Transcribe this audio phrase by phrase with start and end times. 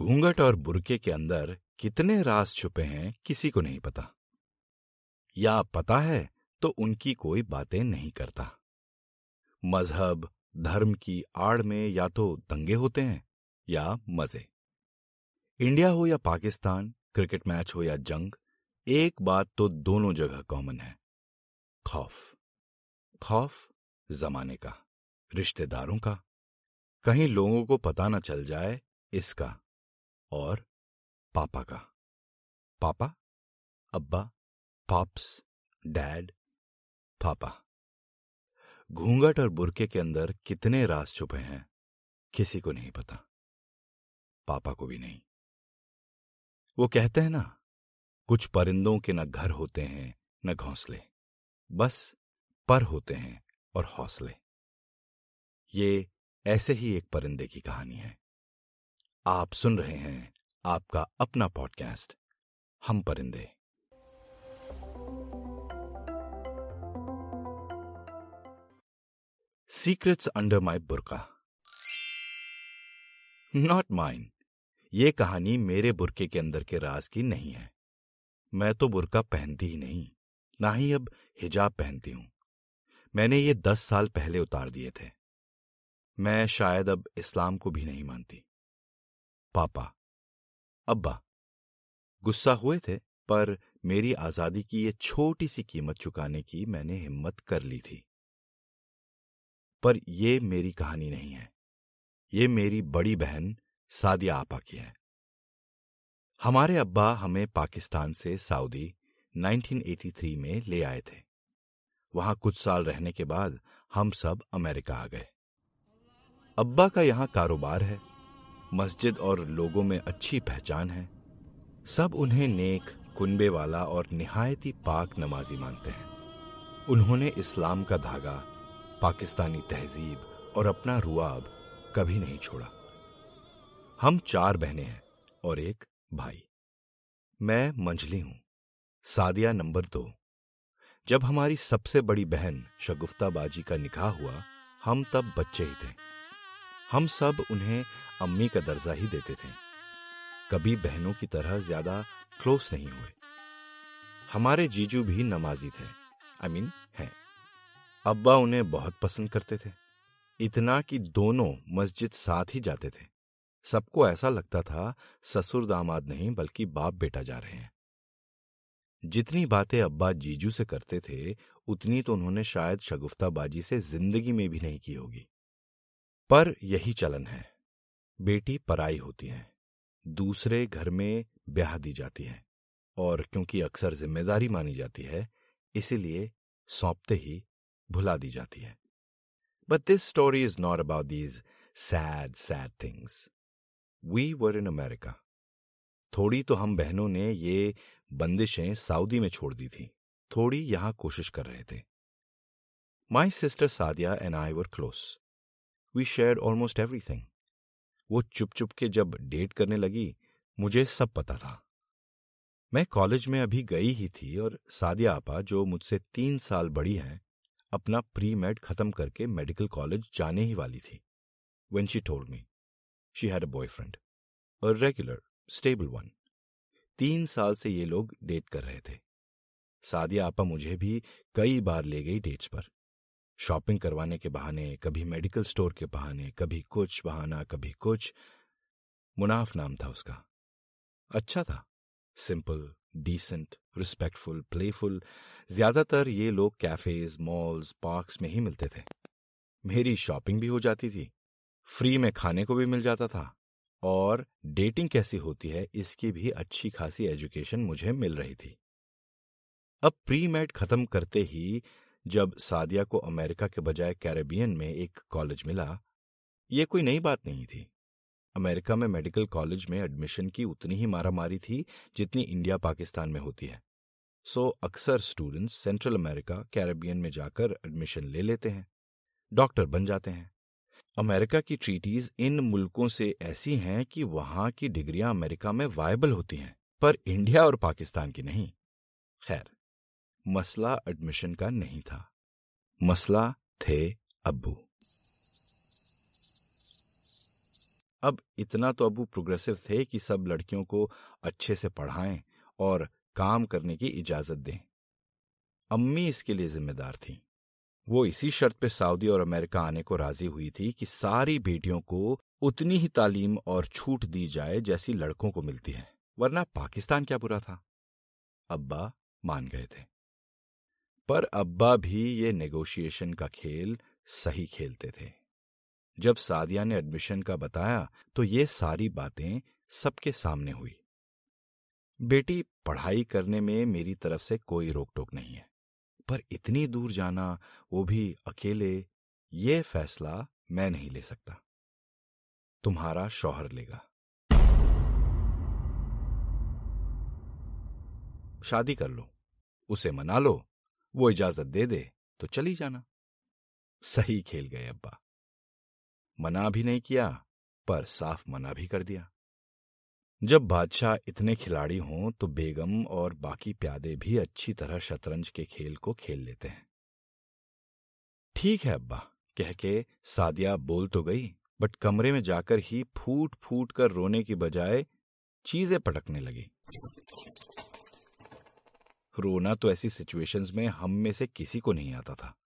[0.00, 4.06] घूंघट और बुरके के अंदर कितने राज छुपे हैं, किसी को नहीं पता।
[5.36, 6.30] या पता है
[6.62, 8.48] तो उनकी कोई बातें नहीं करता।
[9.62, 13.22] मज़हब, धर्म की आड़ में या तो दंगे होते हैं,
[13.68, 14.46] या मज़े।
[15.60, 18.32] इंडिया हो या पाकिस्तान, क्रिकेट मैच हो या जंग,
[18.86, 20.96] एक बात तो दोनों जगह कॉमन है,
[21.86, 22.34] खौफ।
[23.22, 23.68] खौफ
[24.10, 24.76] जमाने का,
[25.32, 26.20] रिश्तेदारों का।
[27.04, 28.80] कहीं लोगों को पता न चल जाए
[29.12, 29.58] इसका।
[30.32, 30.66] और
[31.34, 31.94] पापा का।
[32.80, 33.14] पापा,
[33.92, 34.30] अब्बा,
[34.88, 35.44] पॉप्स,
[35.86, 36.32] डैड,
[37.20, 37.64] पापा।
[38.92, 41.70] घूंघट और बुरके के अंदर कितने राज छुपे हैं,
[42.34, 43.30] किसी को नहीं पता।
[44.46, 45.22] पापा को भी नहीं।
[46.78, 47.60] वो कहते हैं ना,
[48.26, 51.02] कुछ परिंदों के न घर होते हैं, न घोंसले।
[51.72, 52.14] बस
[52.68, 53.44] पर होते हैं
[53.74, 54.34] और हौसले।
[55.74, 56.10] ये
[56.46, 58.18] ऐसे ही एक परिंदे की कहानी है।
[59.26, 60.32] आप सुन रहे हैं
[60.64, 62.14] आपका अपना पॉडकास्ट
[62.86, 63.50] हम परिंदे।
[69.70, 71.20] Secrets under my burqa
[73.56, 74.30] not mine
[74.92, 77.70] ये कहानी मेरे बुरके के अंदर के राज की नहीं है।
[78.54, 80.10] मैं तो बुरका पहनती ही नहीं,
[80.60, 81.10] ना ही अब
[81.42, 82.30] हिजाब पहनती हूँ।
[83.14, 85.10] मैंने ये दस साल पहले उतार दिए थे।
[86.18, 88.44] मैं शायद अब इस्लाम को भी नहीं मानती।
[89.54, 89.94] पापा।
[90.88, 91.22] अब्बा,
[92.24, 97.40] गुस्सा हुए थे, पर मेरी आज़ादी की ये छोटी सी कीमत चुकाने की मैंने हिम्मत
[97.40, 98.04] कर ली थी।
[99.82, 101.52] पर ये मेरी कहानी नहीं है।
[102.34, 103.56] ये मेरी बड़ी बहन
[103.88, 104.96] सादिया आपा की है।
[106.42, 108.94] हमारे अब्बा हमें पाकिस्तान से सऊदी
[109.36, 111.22] 1983 में ले आए थे।
[112.14, 113.60] वहाँ कुछ साल रहने के बाद
[113.94, 115.26] हम सब अमेरिका आ गए।
[116.58, 118.09] अब्बा का यहाँ कारोबार है।
[118.74, 121.10] मस्जिद और लोगों में अच्छी पहचान है।
[121.86, 122.82] सब उन्हें नेक,
[123.18, 126.10] कुनबे वाला और निहायती पाक नमाजी मानते हैं।
[126.88, 128.44] उन्होंने इस्लाम का धागा,
[129.02, 130.18] पाकिस्तानी तहजीब
[130.56, 131.42] और अपना रुआब
[131.96, 132.68] कभी नहीं छोड़ा।
[134.00, 135.02] हम चार बहनें हैं
[135.44, 136.42] और एक भाई।
[137.42, 138.40] मैं मंझली हूँ।
[139.04, 140.12] सादिया नंबर दो।
[141.08, 144.42] जब हमारी सबसे बड़ी बहन शगुफ्ता बाजी का निकाह हुआ,
[144.84, 146.19] हम तब बच्चे ही थे।
[146.92, 147.84] हम सब उन्हें
[148.20, 149.48] अम्मी का दर्जा ही देते थे।
[150.50, 152.04] कभी बहनों की तरह ज़्यादा
[152.42, 153.08] क्लोज नहीं हुए।
[154.32, 157.12] हमारे जीजू भी नमाजी थे। आई I मीन mean, हैं।
[158.04, 159.70] अब्बा उन्हें बहुत पसंद करते थे।
[160.40, 163.06] इतना कि दोनों मस्जिद साथ ही जाते थे।
[163.64, 167.72] सबको ऐसा लगता था ससुर दामाद नहीं बल्कि बाप बेटा जा रहे हैं।
[169.04, 171.36] जितनी बातें अब्बा जीजू से करते थे
[171.68, 175.26] उतनी तो उन्होंने शायद शगुफ्ताबाजी से ज़िंदगी में भी नहीं की होगी।
[176.30, 177.44] पर यही चलन है।
[178.18, 179.46] बेटी पराई होती है।
[180.06, 182.44] दूसरे घर में ब्याह दी जाती है
[182.96, 185.28] और क्योंकि अक्सर ज़िम्मेदारी मानी जाती है,
[185.74, 186.30] इसीलिए
[186.68, 187.42] सौंपते ही
[187.90, 188.76] भुला दी जाती है।
[189.68, 191.42] But this story is not about these
[191.76, 193.28] sad sad things
[194.02, 195.14] we were in America
[196.12, 197.74] थोड़ी तो हम बहनों ने ये
[198.10, 199.90] बंदिशें सऊदी में छोड़ दी थी।
[200.30, 201.82] थोड़ी यहाँ कोशिश कर रहे थे।
[203.10, 204.96] My sister Sadia and I were close
[205.96, 207.22] we share almost everything.
[208.10, 210.16] वो चुप चुप के जब डेट करने लगी,
[210.60, 211.62] मुझे सब पता था।
[212.74, 216.94] मैं कॉलेज में अभी गई ही थी और सादिया आपा, जो मुझसे तीन साल बड़ी
[216.94, 217.20] हैं,
[217.72, 221.00] अपना प्री मेड खत्म करके मेडिकल कॉलेज जाने ही वाली थी।
[221.72, 222.46] When she told me
[223.16, 223.96] she had a boyfriend
[224.62, 226.10] a regular stable one
[226.98, 228.98] तीन साल से ये लोग डेट कर रहे थे।
[229.84, 231.02] सादिया आपा मुझे भी
[231.34, 232.68] कई बार ले गई डेट्स पर।
[233.40, 238.14] शॉपिंग करवाने के बहाने, कभी मेडिकल स्टोर के बहाने, कभी कुछ बहाना, कभी कुछ।
[239.18, 240.24] मुनाफ नाम था उसका।
[241.10, 241.64] अच्छा था।
[242.16, 245.02] सिंपल डिसेंट रिस्पेक्टफुल प्लेफुल
[245.50, 248.82] ज़्यादातर ये लोग कैफेज मॉल्स पार्क्स में ही मिलते थे।
[249.66, 251.10] मेरी शॉपिंग भी हो जाती थी।
[251.64, 253.36] फ्री में खाने को भी मिल जाता था।
[253.82, 258.58] और डेटिंग कैसी होती है, इसकी भी अच्छी खासी एजुकेशन मुझे मिल रही थी।
[259.82, 261.62] अब प्री मेड खत्म करते ही
[262.06, 265.78] जब सादिया को अमेरिका के बजाय कैरेबियन में एक कॉलेज मिला,
[266.50, 267.66] ये कोई नई बात नहीं थी।
[268.36, 271.64] अमेरिका में मेडिकल कॉलेज में एडमिशन की उतनी ही मारामारी थी
[271.96, 273.62] जितनी इंडिया पाकिस्तान में होती है।
[274.26, 278.66] सो अक्सर स्टूडेंट्स सेंट्रल अमेरिका कैरेबियन में जाकर एडमिशन ले लेते हैं,
[279.32, 280.30] डॉक्टर बन जाते हैं।
[280.96, 286.12] अमेरिका की ट्रीटीज इन मुल्कों से ऐसी हैं कि वहाँ की डिग्रियाँ अमेरिका में वायबल
[286.12, 288.50] होती हैं, पर इंडिया और पाकिस्तान की नहीं।
[289.22, 289.48] खैर
[290.28, 292.12] मसला एडमिशन का नहीं था।
[292.82, 293.34] मसला
[293.68, 294.66] थे अब्बू।
[298.02, 300.90] अब इतना तो अबू प्रोग्रेसिव थे कि सब लड़कियों को
[301.22, 302.22] अच्छे से पढ़ाएँ
[302.58, 304.58] और काम करने की इजाज़त दें।
[305.70, 307.22] अम्मी इसके लिए जिम्मेदार थी।
[307.88, 311.80] वो इसी शर्त पे सऊदी और अमेरिका आने को राज़ी हुई थी कि सारी बेटियों
[311.80, 317.04] को उतनी ही तालीम और छूट दी जाए जैसी लड़कों को मिलती है, वरना पाकिस्तान
[317.04, 317.64] क्या बुरा था?
[318.50, 318.92] अब्बा
[319.24, 319.99] मान गए थे।
[321.10, 325.10] पर अब्बा भी ये नेगोशिएशन का खेल सही खेलते थे।
[325.98, 329.40] जब सादिया ने एडमिशन का बताया तो ये सारी बातें
[329.70, 330.74] सबके सामने हुई।
[332.00, 335.46] बेटी, पढ़ाई करने में मेरी तरफ़ से कोई रोक टोक नहीं है,
[336.08, 337.38] पर इतनी दूर जाना,
[337.72, 338.86] वो भी अकेले,
[339.32, 341.40] ये फैसला मैं नहीं ले सकता।
[342.64, 343.82] तुम्हारा शौहर लेगा।
[348.44, 349.08] शादी कर लो,
[349.70, 350.46] उसे मना लो
[350.94, 351.90] वो इजाज़त दे दे
[352.20, 352.82] तो चली जाना।
[353.84, 354.98] सही खेल गए अब्बा।
[356.18, 357.08] मना भी नहीं किया,
[357.68, 359.08] पर साफ़ मना भी कर दिया।
[360.22, 365.44] जब बादशाह इतने खिलाड़ी हों तो बेगम और बाकी प्यादे भी अच्छी तरह शतरंज के
[365.44, 366.66] खेल को खेल लेते हैं।
[368.36, 368.98] ठीक है अब्बा,
[369.36, 371.26] कह के सादिया बोल तो गई,
[371.60, 374.84] बट कमरे में जाकर ही फूट फूट कर रोने की बजाय
[375.46, 376.46] चीज़ें पटकने लगी।
[379.20, 382.38] रोना तो ऐसी सिचुएशंस में हम में से किसी को नहीं आता था।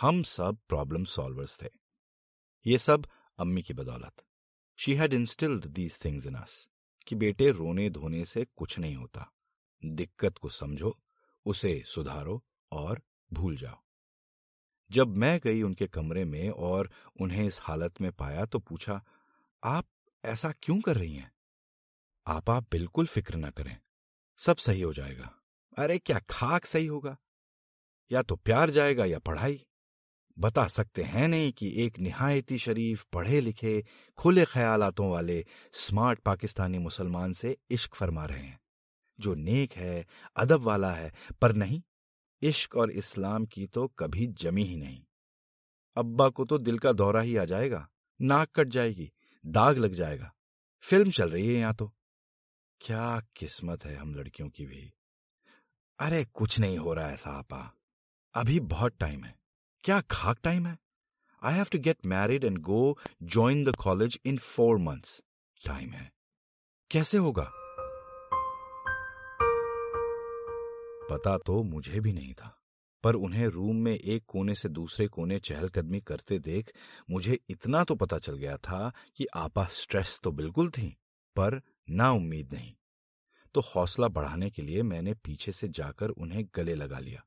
[0.00, 1.68] हम सब प्रॉब्लम सॉल्वर्स थे।
[2.66, 3.06] ये सब
[3.38, 4.24] अम्मी की बदौलत।
[4.76, 6.68] She had instilled these things in us
[7.06, 9.32] कि बेटे रोने धोने से कुछ नहीं होता।
[9.84, 11.00] दिक्कत को समझो,
[11.46, 13.02] उसे सुधारो और
[13.32, 13.82] भूल जाओ।
[14.90, 16.90] जब मैं गई उनके कमरे में और
[17.20, 19.04] उन्हें इस हालत में पाया तो पूछा,
[19.64, 19.88] आप
[20.24, 21.32] ऐसा क्यों कर रही हैं?
[22.26, 23.76] आप आप बिल्कुल फ़िक्र न करें।
[24.38, 25.37] सब सही हो जाएगा।
[25.78, 27.16] अरे, क्या खाक सही होगा?
[28.12, 29.66] या तो प्यार जाएगा या पढ़ाई।
[30.38, 33.84] बता सकते हैं नहीं कि एक निहायती शरीफ पढ़े लिखे
[34.16, 38.60] खुले ख्यालातों वाले, स्मार्ट पाकिस्तानी मुसलमान से इश्क फरमा रहे हैं।
[39.20, 41.82] जो नेक है, अदब वाला है, पर नहीं,
[42.42, 45.04] इश्क और इस्लाम की तो कभी जमी ही नहीं।
[45.96, 47.88] अब्बा को तो दिल का दौरा ही आ जाएगा,
[48.22, 49.12] नाक कट जाएगी,
[49.46, 50.34] दाग लग जाएगा।
[50.82, 51.94] फ़िल्म चल रही है यहाँ तो।
[52.80, 54.92] क्या किस्मत है हम लड़कियों की भी।
[55.98, 57.72] अरे, कुछ नहीं हो रहा ऐसा, आपा।
[58.34, 59.34] अभी बहुत टाइम है।
[59.84, 60.76] क्या खाक टाइम है?
[61.42, 65.22] I have to get married and go join the college in four months
[65.66, 66.12] time है।
[66.90, 67.50] कैसे होगा?
[71.10, 72.56] पता तो मुझे भी नहीं था,
[73.04, 76.72] पर उन्हें रूम में एक कोने से दूसरे कोने चहलकदमी करते देख
[77.10, 80.96] मुझे इतना तो पता चल गया था कि आपा स्ट्रेस तो बिल्कुल थी,
[81.36, 81.60] पर
[81.90, 82.74] ना उम्मीद नहीं।
[83.58, 87.24] तो हौसला बढ़ाने के लिए मैंने पीछे से जाकर उन्हें गले लगा लिया।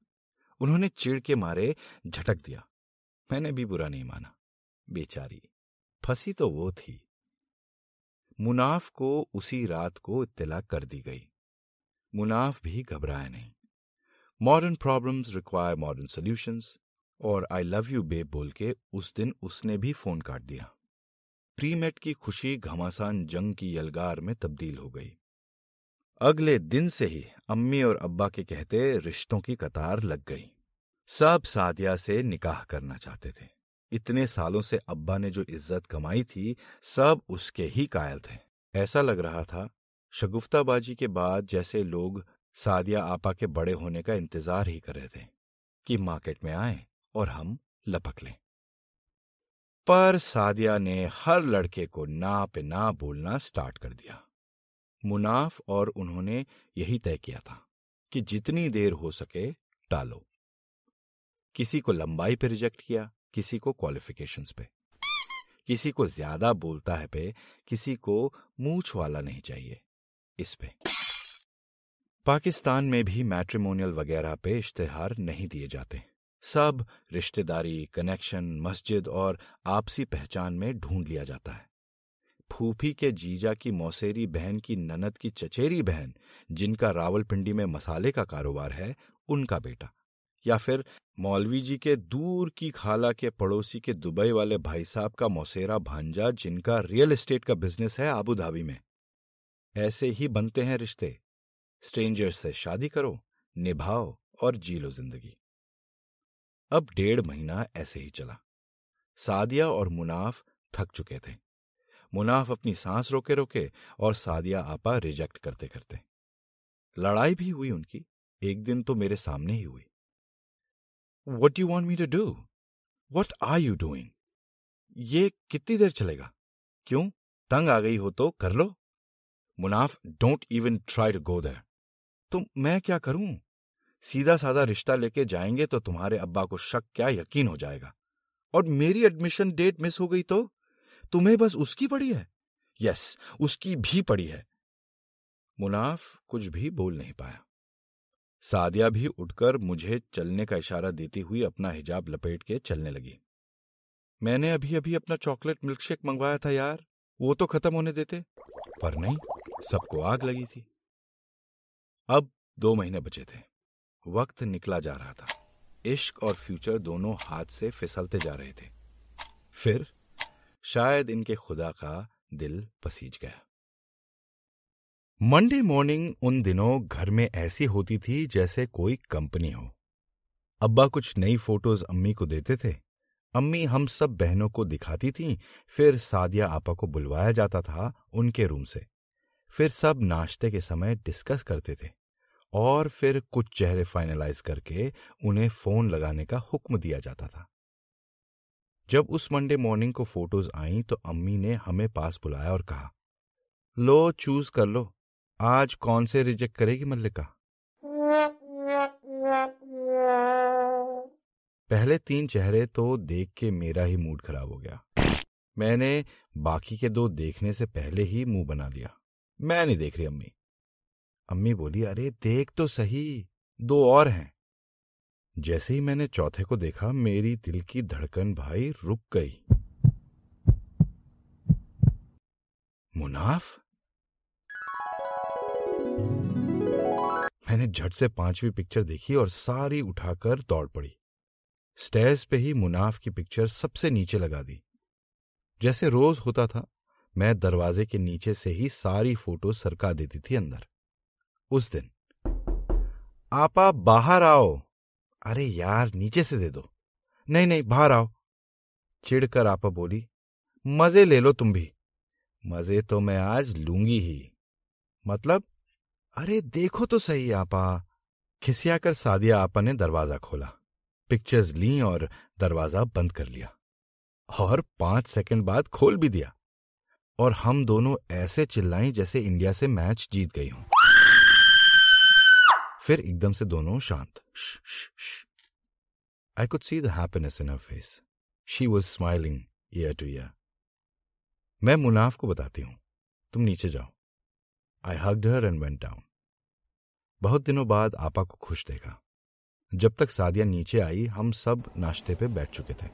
[0.60, 1.76] उन्होंने चिड़ के मारे,
[2.08, 2.68] झटक दिया।
[3.32, 4.36] मैंने भी बुरा नहीं माना।
[4.90, 5.42] बेचारी,
[6.06, 7.08] फंसी तो वो थी।
[8.42, 11.28] मुनाफ को उसी रात को इत्तला कर दी गई।
[12.16, 13.52] मुनाफ भी घबराया नहीं।
[14.42, 16.78] Modern problems require modern solutions
[17.22, 20.72] और आई लव यू बेब बोल के उस दिन उसने भी फ़ोन काट दिया।
[21.58, 25.18] प्रीमेट की खुशी घमासान जंग की यलगार में तब्दील हो गई।
[26.22, 30.44] अगले दिन से ही अम्मी और अब्बा के कहते रिश्तों की कतार लग गई।
[31.10, 33.46] सब सादिया से निकाह करना चाहते थे।
[33.92, 38.38] इतने सालों से अब्बा ने जो इज़्ज़त कमाई थी, सब उसके ही कायल थे।
[38.74, 39.70] ऐसा लग रहा था,
[40.14, 45.08] शगुफ्ताबाजी के बाद जैसे लोग सादिया आपा के बड़े होने का इंतज़ार ही कर रहे
[45.08, 45.26] थे,
[45.88, 47.58] कि मार्केट में आए और हम
[47.88, 48.36] लपक लें।
[49.88, 54.28] पर सादिया ने हर लड़के को ना पे ना बोलना स्टार्ट कर दिया।
[55.06, 56.46] मुनाफ और उन्होंने
[56.78, 57.68] यही तय किया था
[58.12, 59.52] कि जितनी देर हो सके
[59.90, 60.28] टालो।
[61.56, 64.68] किसी को लंबाई पे रिजेक्ट किया, किसी को क्वालिफिकेशंस पे।
[65.68, 67.36] किसी को ज़्यादा बोलता है पे,
[67.68, 69.82] किसी को मूछ वाला नहीं चाहिए
[70.40, 70.72] इस पे।
[72.26, 76.04] पाकिस्तान में भी मैट्रिमोनियल वगैरह पे इश्तेहार नहीं दिए जाते।
[76.44, 81.71] सब रिश्तेदारी कनेक्शन मस्जिद और आपसी पहचान में ढूंढ लिया जाता है।
[82.62, 86.14] फूफी के जीजा की मौसेरी बहन की ननद की चचेरी बहन,
[86.52, 88.96] जिनका रावलपिंडी में मसाले का कारोबार है,
[89.28, 89.94] उनका बेटा।
[90.48, 90.86] या फिर
[91.20, 95.78] मौलवी जी के दूर की खाला के पड़ोसी के दुबई वाले भाई साहब का मौसेरा
[95.78, 98.80] भांजा, जिनका रियल एस्टेट का बिज़नेस है आबू धाबी में।
[99.78, 101.20] ऐसे ही बनते हैं रिश्ते।
[101.84, 103.20] स्ट्रेंजर्स से शादी करो,
[103.58, 105.38] निभाओ और जी लो ज़िंदगी।
[106.72, 108.38] अब डेढ़ महीना ऐसे ही चला।
[109.18, 111.51] सादिया और मुनाफ थक चुके थे।
[112.14, 116.00] मुनाफ अपनी सांस रोके रोके और सादिया आपा रिजेक्ट करते करते।
[116.98, 118.06] लड़ाई भी हुई उनकी,
[118.42, 119.86] एक दिन तो मेरे सामने ही हुई।
[121.28, 122.26] What you want me to do
[123.12, 124.10] what are you doing
[124.98, 126.32] ये कितनी देर चलेगा?
[126.88, 127.10] क्यों?
[127.52, 128.74] तंग आ गई हो तो कर लो।
[129.60, 131.62] Munaf don't even try to go there
[132.32, 133.40] तो मैं क्या करूँ?
[134.04, 137.94] सीधा साधा रिश्ता लेके जाएँगे तो तुम्हारे अब्बा को शक क्या यकीन हो जाएगा?
[138.54, 140.54] और मेरी एडमिशन डेट मिस हो गई तो?
[141.12, 142.32] तुम्हें बस उसकी पड़ी है?
[142.82, 144.48] यस, उसकी भी पड़ी है।
[145.60, 147.46] मुनाफ कुछ भी बोल नहीं पाया।
[148.42, 153.20] सादिया भी उठकर मुझे चलने का इशारा देती हुई अपना हिजाब लपेट के चलने लगी।
[154.24, 156.86] मैंने अभी अभी अपना चॉकलेट मिल्कशेक मंगवाया था यार,
[157.22, 158.26] वो तो खत्म होने देते।
[158.82, 159.18] पर नहीं,
[159.72, 160.66] सबको आग लगी थी।
[162.10, 163.40] अब दो महीने बचे थे।
[164.08, 168.72] वक्त निकला जा रहा था। इश्क और फ्यूचर दोनों हाथ से फिसलते जा रहे थे।
[169.52, 169.94] फिर
[170.64, 173.42] शायद इनके खुदा का दिल पसीज गया।
[175.22, 179.76] मंडे मॉर्निंग उन दिनों घर में ऐसी होती थी जैसे कोई कंपनी हो।
[180.62, 182.76] अब्बा कुछ नई फ़ोटोज़ अम्मी को देते थे।
[183.34, 185.38] अम्मी हम सब बहनों को दिखाती थीं,
[185.68, 188.86] फिर सादिया आपा को बुलवाया जाता था उनके रूम से।
[189.50, 191.90] फिर सब नाश्ते के समय डिस्कस करते थे
[192.54, 194.94] और फिर कुछ चेहरे फाइनलाइज करके
[195.26, 197.48] उन्हें फ़ोन लगाने का हुक्म दिया जाता था।
[198.92, 202.94] जब उस मंडे मॉर्निंग को फ़ोटोज़ आईं तो अम्मी ने हमें पास बुलाया और कहा,
[203.80, 204.94] लो चूज़ कर लो।
[205.42, 207.36] आज कौन से रिजेक्ट करेगी मल्लिका?
[211.70, 214.84] पहले तीन चेहरे तो देख के मेरा ही मूड खराब हो गया।
[215.58, 216.06] मैंने
[216.38, 218.98] बाकी के दो देखने से पहले ही मुँह बना लिया।
[219.42, 220.32] मैं नहीं देख रही अम्मी।
[221.30, 223.28] अम्मी बोली, अरे, देख तो सही,
[223.62, 224.31] दो और हैं।
[225.40, 229.44] जैसे ही मैंने चौथे को देखा, मेरी दिल की धड़कन भाई रुक गई।
[232.98, 233.60] मुनाफ?
[237.50, 240.96] मैंने झट से पांचवी पिक्चर देखी और सारी उठाकर दौड़ पड़ी।
[241.78, 244.62] स्टेज पे ही मुनाफ की पिक्चर सबसे नीचे लगा दी।
[245.62, 246.66] जैसे रोज होता था,
[247.18, 250.66] मैं दरवाजे के नीचे से ही सारी फ़ोटो सरका देती थी अंदर।
[251.52, 251.92] उस दिन,
[253.34, 254.71] आपा बाहर आओ।
[255.26, 256.74] अरे यार, नीचे से दे दो।
[257.30, 258.10] नहीं नहीं, बाहर आओ।
[259.04, 260.08] चिढ़कर आपा बोली,
[260.68, 261.74] मज़े ले लो तुम भी।
[262.46, 264.32] मज़े तो मैं आज लूँगी ही।
[265.08, 265.44] मतलब
[266.18, 267.88] अरे देखो तो सही आपा।
[268.44, 270.52] खिसियाकर सादिया आपा ने दरवाज़ा खोला।
[271.10, 272.10] पिक्चर्स ली और
[272.40, 273.54] दरवाज़ा बंद कर लिया।
[274.40, 276.36] और पाँच सेकंड बाद खोल भी दिया।
[277.20, 280.66] और हम दोनों ऐसे चिल्लाएँ जैसे इंडिया से मैच जीत गई हूँ।
[282.82, 284.22] फिर एकदम से दोनों शांत।
[286.38, 288.02] I could see the happiness in her face
[288.48, 289.40] she was smiling
[289.74, 290.30] ear to ear
[291.62, 292.80] मैं मुनाफ को बताती हूँ।
[293.34, 293.88] तुम नीचे जाओ.
[294.84, 296.02] I hugged her and went down
[297.22, 298.98] बहुत दिनों बाद आपा को खुश देखा।
[299.72, 302.90] जब तक सादिया नीचे आई, हम सब नाश्ते पे बैठ चुके थे।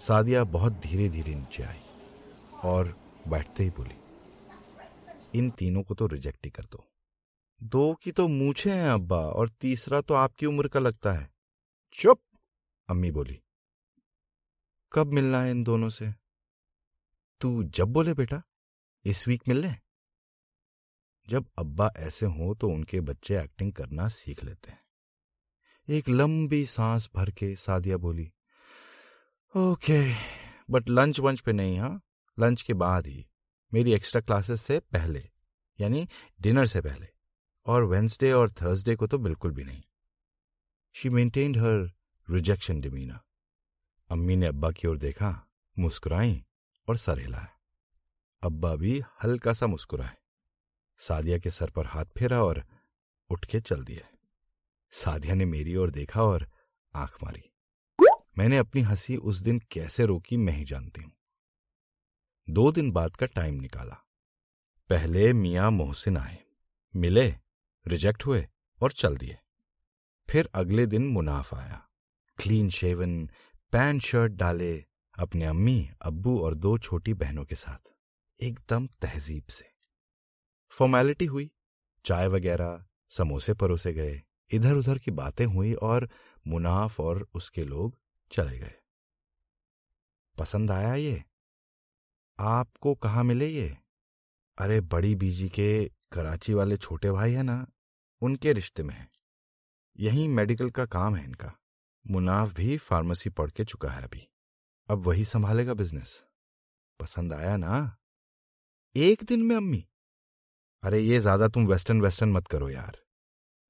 [0.00, 1.80] सादिया बहुत धीरे धीरे नीचे आई
[2.64, 2.94] और
[3.28, 3.94] बैठते ही बोली,
[5.34, 6.84] इन तीनों को तो रिजेक्ट ही कर दो।
[7.62, 11.30] दो की तो मूछे हैं अब्बा और तीसरा तो आपकी उम्र का लगता है।
[11.92, 12.22] चुप!
[12.88, 13.42] अम्मी बोली।
[14.92, 16.12] कब मिलना है इन दोनों से?
[17.40, 18.42] तू जब बोले बेटा
[19.04, 19.68] इस वीक मिल ले
[21.28, 24.80] जब अब्बा ऐसे हो तो उनके बच्चे एक्टिंग करना सीख लेते हैं।
[25.88, 28.32] एक लंबी सांस भर के सादिया बोली
[29.54, 30.14] ओके
[30.70, 32.02] बट लंच वंच पे नहीं हाँ?
[32.38, 33.26] लंच के बाद ही।
[33.74, 35.28] मेरी एक्स्ट्रा क्लासेस से पहले
[35.80, 36.08] यानी
[36.40, 37.19] डिनर से पहले।
[37.66, 39.82] और वेंसडे और थर्सडे को तो बिल्कुल भी नहीं।
[40.94, 41.90] शी मेंटेन्ड हर
[42.28, 43.20] रिजेक्शन डिमीना
[44.10, 45.46] अम्मी ने अब्बा की ओर देखा,
[45.78, 46.44] मुस्कुराई
[46.88, 47.48] और सर हिलाया
[48.42, 50.16] अब्बा भी हल्का सा मुस्कुराए।
[51.00, 52.64] सादिया के सर पर हाथ फेरा और
[53.30, 54.08] उठ के चल दिया
[54.92, 56.46] सादिया ने मेरी ओर देखा और
[56.94, 57.42] आँख मारी।
[58.38, 61.12] मैंने अपनी हँसी उस दिन कैसे रोकी मैं ही जानती हूँ।
[62.50, 63.94] दो दिन बाद का टाइम निकाला।
[64.90, 66.38] पहले मियाँ मोहसिन आए।
[66.96, 67.34] मिले
[67.86, 68.48] रिजेक्ट हुए
[68.82, 69.38] और चल दिए।
[70.30, 71.88] फिर अगले दिन मुनाफ आया।
[72.38, 73.26] क्लीन शेवन,
[73.72, 74.84] पैंट शर्ट डाले
[75.18, 77.90] अपने अम्मी, अब्बू और दो छोटी बहनों के साथ।
[78.42, 79.70] एकदम तहजीब से।
[80.70, 81.50] फॉर्मेलिटी हुई।
[82.04, 86.10] चाय वगैरह, समोसे परोसे गए। इधर उधर की बातें हुई और
[86.46, 87.98] मुनाफ और उसके लोग
[88.32, 88.74] चले गए।
[90.38, 91.24] पसंद आया ये?
[92.38, 93.78] आपको कहा मिले ये?
[94.58, 97.66] अरे बड़ी बीजी के कराची वाले छोटे भाई है ना,
[98.22, 99.08] उनके रिश्ते में है।
[99.98, 101.52] यही मेडिकल का काम है इनका।
[102.06, 104.28] मुनाफ भी फार्मेसी पढ़ के चुका है अभी।
[104.88, 106.24] अब वही संभालेगा बिज़नेस।
[107.00, 107.96] पसंद आया ना?
[108.96, 109.86] एक दिन में अम्मी।
[110.82, 112.98] अरे ये ज़्यादा तुम वेस्टर्न वेस्टर्न मत करो यार।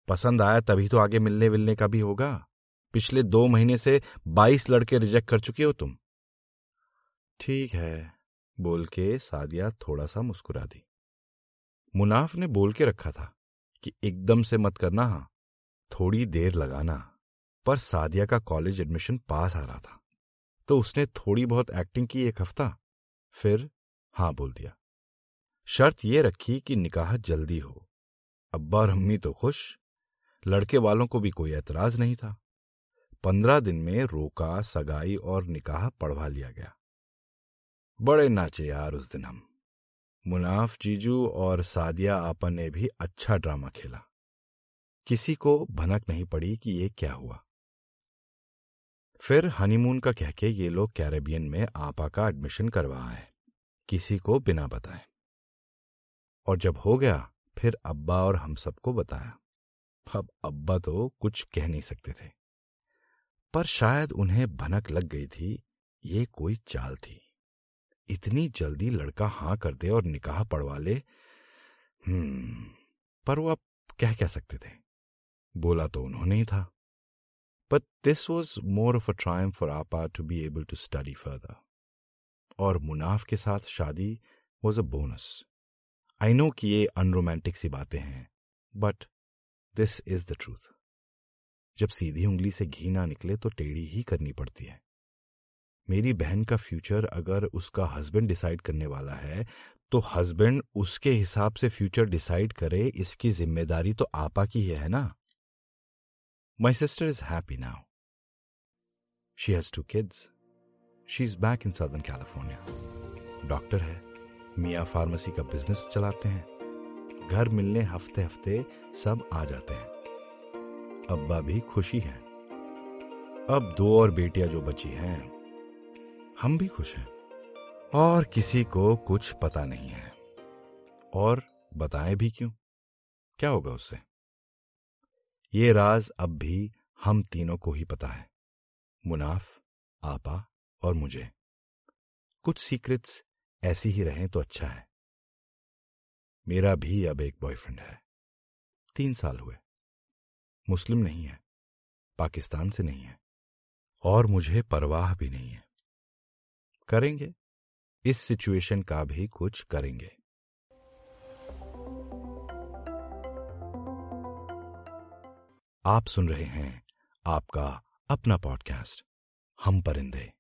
[0.09, 2.47] पसंद आया तभी तो आगे मिलने विलने का भी होगा।
[2.94, 5.97] पिछले दो महीने से बाईस लड़के रिजेक्ट कर चुके हो तुम।
[7.40, 8.12] ठीक है,
[8.61, 10.87] बोल के सादिया थोड़ा सा मुस्कुरा दी।
[11.97, 13.35] मुनाफ ने बोल के रखा था
[13.82, 15.30] कि एकदम से मत करना हाँ।
[15.92, 17.16] थोड़ी देर लगाना।
[17.66, 20.00] पर सादिया का कॉलेज एडमिशन पास आ रहा था।
[20.68, 22.78] तो उसने थोड़ी बहुत एक्टिंग की एक हफ़्ता।
[23.32, 23.70] फिर,
[24.12, 24.76] हाँ बोल दिया।
[25.64, 27.88] शर्त यह रखी कि निकाह जल्दी हो।
[28.54, 29.78] अब्बा और अम्मी तो खुश।
[30.47, 32.37] लड़के वालों को भी कोई एतराज़ नहीं था।
[33.25, 36.76] पंद्रह दिन में रोका, सगाई और निकाह पढ़वा लिया गया।
[38.02, 39.50] बड़े नाचे यार उस दिन हम।
[40.30, 44.00] मुनाफ, जीजू और सादिया आपा ने भी अच्छा ड्रामा खेला।
[45.06, 47.44] किसी को भनक नहीं पड़ी कि ये क्या हुआ।
[49.20, 53.28] फिर हनीमून का कह के ये लोग कैरेबियन में आपा का एडमिशन करवा आए,
[53.88, 55.00] किसी को बिना बताए।
[56.46, 59.38] और जब हो गया, फिर अब्बा और हम सबको बताया।
[60.14, 62.30] अब अब्बा तो कुछ कह नहीं सकते थे।
[63.54, 65.62] पर शायद उन्हें भनक लग गई थी,
[66.04, 67.29] ये कोई चाल थी।
[68.10, 70.94] इतनी जल्दी लड़का हाँ कर दे और निकाह पढ़वा ले।
[72.04, 72.64] हम्म
[73.26, 73.58] पर वो अब
[74.00, 74.70] कह कह सकते थे?
[75.54, 76.62] बोला तो उन्होंने ही था।
[77.70, 81.54] But this was more of a triumph for आपा to be able to study further
[82.58, 84.18] और मुनाफ के साथ शादी
[84.62, 85.44] was a bonus
[86.20, 88.28] I know कि ये अनरोमांटिक सी बातें हैं
[88.74, 89.04] but
[89.76, 90.72] this is the truth
[91.78, 94.80] जब सीधी उंगली से घी ना निकले तो टेढ़ी ही करनी पड़ती है।
[95.90, 99.47] मेरी बहन का फ्यूचर अगर उसका हस्बैंड डिसाइड करने वाला है
[99.92, 105.02] तो हस्बैंड उसके हिसाब से फ्यूचर डिसाइड करे, इसकी ज़िम्मेदारी तो आपा की है ना?
[106.59, 107.82] My sister is happy now
[109.38, 110.28] she has two kids
[111.09, 114.00] she is back in southern California doctor है.
[114.59, 117.28] मिया फार्मेसी का बिज़नेस चलाते हैं.
[117.30, 119.88] घर मिलने हफ़्ते हफ़्ते सब आ जाते हैं.
[121.11, 122.16] अब्बा भी खुशी है.
[123.50, 125.39] अब दो और बेटियाँ जो बची हैं
[126.42, 127.06] हम भी खुश हैं।
[127.94, 130.11] और किसी को कुछ पता नहीं है।
[131.14, 131.42] और
[131.76, 132.50] बताएँ भी क्यों?
[133.38, 133.99] क्या होगा उससे?
[135.54, 136.73] ये राज अब भी
[137.04, 138.30] हम तीनों को ही पता है।
[139.06, 139.60] मुनाफ,
[140.04, 141.30] आपा और मुझे।
[142.43, 143.25] कुछ सीक्रेट्स
[143.64, 144.88] ऐसी ही रहें तो अच्छा है।
[146.49, 148.02] मेरा भी अब एक बॉयफ्रेंड है।
[148.97, 149.56] तीन साल हुए।
[150.71, 151.41] मुस्लिम नहीं है।
[152.19, 153.21] पाकिस्तान से नहीं है।
[154.02, 155.70] और मुझे परवाह भी नहीं है।
[156.90, 157.34] करेंगे।
[158.04, 160.16] इस सिचुएशन का भी कुछ करेंगे।
[165.86, 166.82] आप सुन रहे हैं
[167.26, 169.04] आपका अपना पॉडकास्ट,
[169.64, 170.39] हम परिंदे।